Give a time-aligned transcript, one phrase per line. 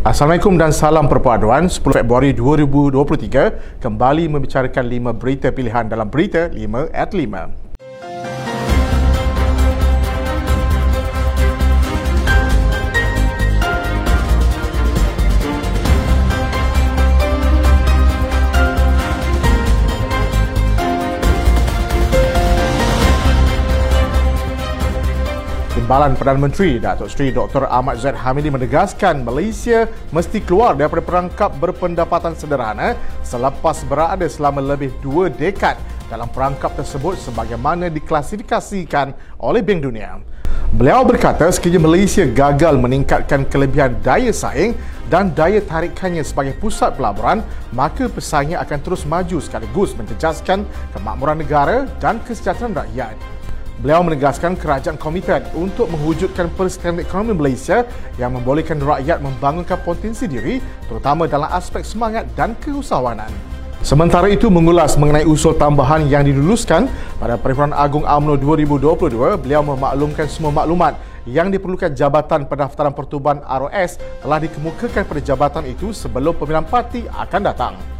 [0.00, 6.88] Assalamualaikum dan salam perpaduan 10 Februari 2023 kembali membicarakan 5 berita pilihan dalam berita 5
[6.88, 8.29] at 5.
[25.90, 27.66] Timbalan Perdana Menteri Datuk Seri Dr.
[27.66, 32.94] Ahmad Zaid Hamidi menegaskan Malaysia mesti keluar daripada perangkap berpendapatan sederhana
[33.26, 35.74] selepas berada selama lebih dua dekad
[36.06, 40.22] dalam perangkap tersebut sebagaimana diklasifikasikan oleh Bank Dunia.
[40.78, 44.78] Beliau berkata sekiranya Malaysia gagal meningkatkan kelebihan daya saing
[45.10, 47.42] dan daya tarikannya sebagai pusat pelaburan,
[47.74, 50.62] maka pesaingnya akan terus maju sekaligus menjejaskan
[50.94, 53.39] kemakmuran negara dan kesejahteraan rakyat.
[53.80, 57.88] Beliau menegaskan kerajaan komited untuk mewujudkan persekutuan ekonomi Malaysia
[58.20, 63.32] yang membolehkan rakyat membangunkan potensi diri terutama dalam aspek semangat dan keusahawanan.
[63.80, 70.28] Sementara itu mengulas mengenai usul tambahan yang diluluskan pada Perhimpunan Agung AMNO 2022, beliau memaklumkan
[70.28, 76.68] semua maklumat yang diperlukan Jabatan Pendaftaran Pertubuhan ROS telah dikemukakan pada jabatan itu sebelum pemilihan
[76.68, 77.99] parti akan datang.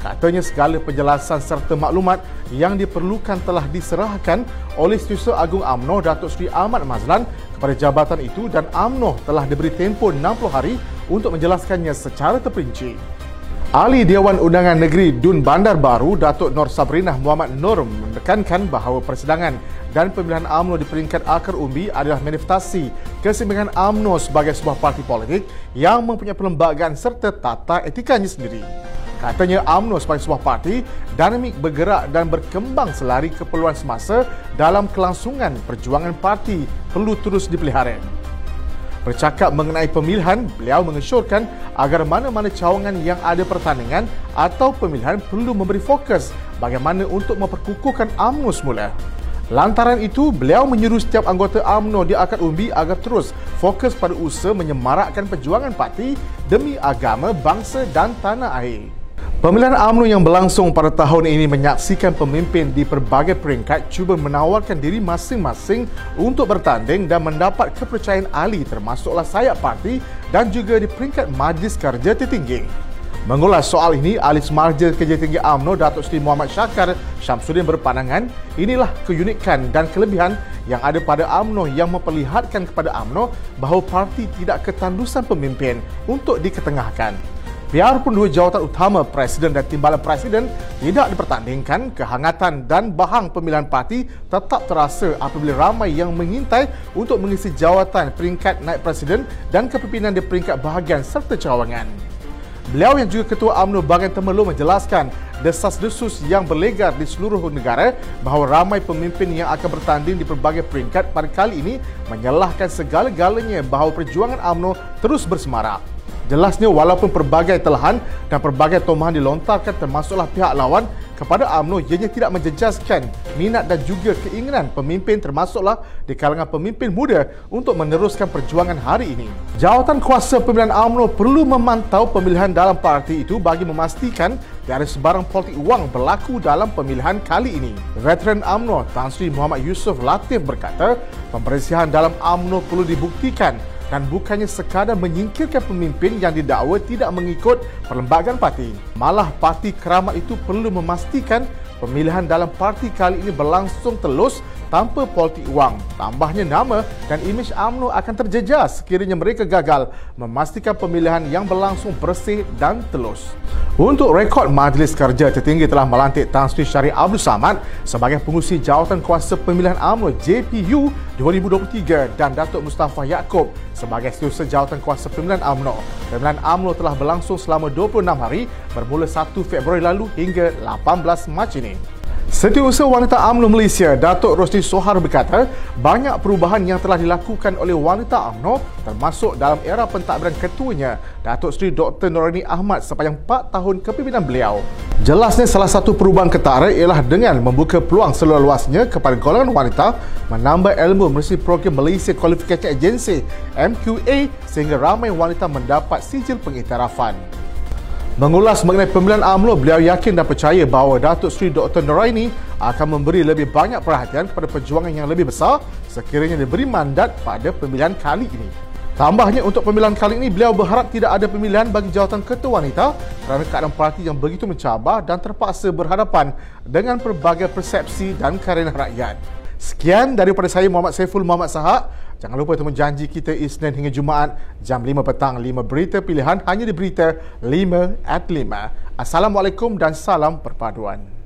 [0.00, 4.48] Katanya segala penjelasan serta maklumat yang diperlukan telah diserahkan
[4.80, 9.68] oleh Setiausaha Agung AMNO Datuk Seri Ahmad Mazlan kepada jabatan itu dan AMNO telah diberi
[9.68, 10.80] tempoh 60 hari
[11.12, 12.96] untuk menjelaskannya secara terperinci.
[13.70, 19.54] Ahli Dewan Undangan Negeri Dun Bandar Baru Datuk Nur Sabrinah Muhammad Nur menekankan bahawa persidangan
[19.92, 22.88] dan pemilihan AMNO di peringkat akar umbi adalah manifestasi
[23.20, 25.44] kesimbangan AMNO sebagai sebuah parti politik
[25.76, 28.58] yang mempunyai perlembagaan serta tata etikanya sendiri.
[29.20, 30.80] Katanya UMNO sebagai sebuah parti
[31.12, 34.24] dinamik bergerak dan berkembang selari keperluan semasa
[34.56, 38.00] dalam kelangsungan perjuangan parti perlu terus dipelihara.
[39.04, 41.44] Bercakap mengenai pemilihan, beliau mengesyorkan
[41.76, 44.04] agar mana-mana cawangan yang ada pertandingan
[44.36, 48.88] atau pemilihan perlu memberi fokus bagaimana untuk memperkukuhkan UMNO semula.
[49.48, 54.56] Lantaran itu, beliau menyuruh setiap anggota UMNO di akad umbi agar terus fokus pada usaha
[54.56, 56.16] menyemarakkan perjuangan parti
[56.48, 58.99] demi agama, bangsa dan tanah air.
[59.40, 65.00] Pemilihan UMNO yang berlangsung pada tahun ini menyaksikan pemimpin di pelbagai peringkat cuba menawarkan diri
[65.00, 65.88] masing-masing
[66.20, 69.96] untuk bertanding dan mendapat kepercayaan ahli termasuklah sayap parti
[70.28, 72.68] dan juga di peringkat Majlis Kerja Tertinggi.
[73.24, 76.92] Mengulas soal ini, ahli Semarja Kerja Tinggi UMNO Datuk Seri Muhammad Syakar
[77.24, 78.28] Syamsuddin berpandangan
[78.60, 80.36] inilah keunikan dan kelebihan
[80.68, 87.39] yang ada pada UMNO yang memperlihatkan kepada UMNO bahawa parti tidak ketandusan pemimpin untuk diketengahkan.
[87.70, 90.50] Biarpun dua jawatan utama Presiden dan Timbalan Presiden
[90.82, 96.66] tidak dipertandingkan, kehangatan dan bahang pemilihan parti tetap terasa apabila ramai yang mengintai
[96.98, 99.22] untuk mengisi jawatan peringkat naik Presiden
[99.54, 101.86] dan kepimpinan di peringkat bahagian serta cawangan.
[102.74, 105.06] Beliau yang juga Ketua UMNO Bahagian Temerloh menjelaskan
[105.38, 107.94] desas-desus yang berlegar di seluruh negara
[108.26, 111.74] bahawa ramai pemimpin yang akan bertanding di pelbagai peringkat pada kali ini
[112.10, 115.89] menyalahkan segala-galanya bahawa perjuangan UMNO terus bersemarak.
[116.30, 117.98] Jelasnya walaupun pelbagai telahan
[118.30, 120.86] dan pelbagai tomahan dilontarkan termasuklah pihak lawan
[121.18, 123.04] kepada AMNO ianya tidak menjejaskan
[123.34, 129.26] minat dan juga keinginan pemimpin termasuklah di kalangan pemimpin muda untuk meneruskan perjuangan hari ini.
[129.58, 135.58] Jawatan kuasa pemilihan AMNO perlu memantau pemilihan dalam parti itu bagi memastikan tiada sebarang politik
[135.60, 137.74] wang berlaku dalam pemilihan kali ini.
[137.98, 140.94] Veteran AMNO Tan Sri Muhammad Yusof Latif berkata,
[141.34, 143.58] pembersihan dalam AMNO perlu dibuktikan
[143.90, 147.58] dan bukannya sekadar menyingkirkan pemimpin yang didakwa tidak mengikut
[147.90, 148.70] perlembagaan parti.
[148.94, 151.44] Malah parti keramat itu perlu memastikan
[151.82, 154.38] pemilihan dalam parti kali ini berlangsung telus
[154.70, 155.74] tanpa politik wang.
[155.98, 162.46] Tambahnya nama dan imej AMNO akan terjejas sekiranya mereka gagal memastikan pemilihan yang berlangsung bersih
[162.56, 163.34] dan telus.
[163.80, 169.00] Untuk rekod Majlis Kerja Tertinggi telah melantik Tan Sri Syarif Abdul Samad sebagai pengusi jawatan
[169.00, 175.80] kuasa pemilihan AMNO JPU 2023 dan Datuk Mustafa Yaakob sebagai setiausaha jawatan kuasa pemilihan AMNO.
[176.12, 178.44] Pemilihan AMNO telah berlangsung selama 26 hari
[178.76, 181.99] bermula 1 Februari lalu hingga 18 Mac ini.
[182.30, 185.50] Setiausaha Wanita UMNO Malaysia, Datuk Rosli Sohar berkata,
[185.82, 191.74] banyak perubahan yang telah dilakukan oleh wanita UMNO termasuk dalam era pentadbiran ketuanya, Datuk Seri
[191.74, 192.06] Dr.
[192.06, 194.62] Norini Ahmad sepanjang 4 tahun kepimpinan beliau.
[195.02, 199.98] Jelasnya salah satu perubahan ketara ialah dengan membuka peluang seluas-luasnya kepada golongan wanita
[200.30, 203.26] menambah ilmu melalui program Malaysia Qualification Agency
[203.58, 207.39] MQA sehingga ramai wanita mendapat sijil pengiktirafan.
[208.20, 211.80] Mengulas mengenai pemilihan AMLO, beliau yakin dan percaya bahawa Datuk Seri Dr.
[211.80, 212.28] Noraini
[212.60, 217.96] akan memberi lebih banyak perhatian kepada perjuangan yang lebih besar sekiranya diberi mandat pada pemilihan
[217.96, 218.44] kali ini.
[218.92, 222.92] Tambahnya untuk pemilihan kali ini beliau berharap tidak ada pemilihan bagi jawatan ketua wanita
[223.24, 229.39] kerana keadaan parti yang begitu mencabar dan terpaksa berhadapan dengan pelbagai persepsi dan karena rakyat.
[229.60, 231.92] Sekian daripada saya Muhammad Saiful Muhammad Sahak.
[232.16, 236.64] Jangan lupa temu janji kita Isnin hingga Jumaat jam 5 petang 5 berita pilihan hanya
[236.64, 238.96] di berita 5 at 5.
[238.96, 241.19] Assalamualaikum dan salam perpaduan.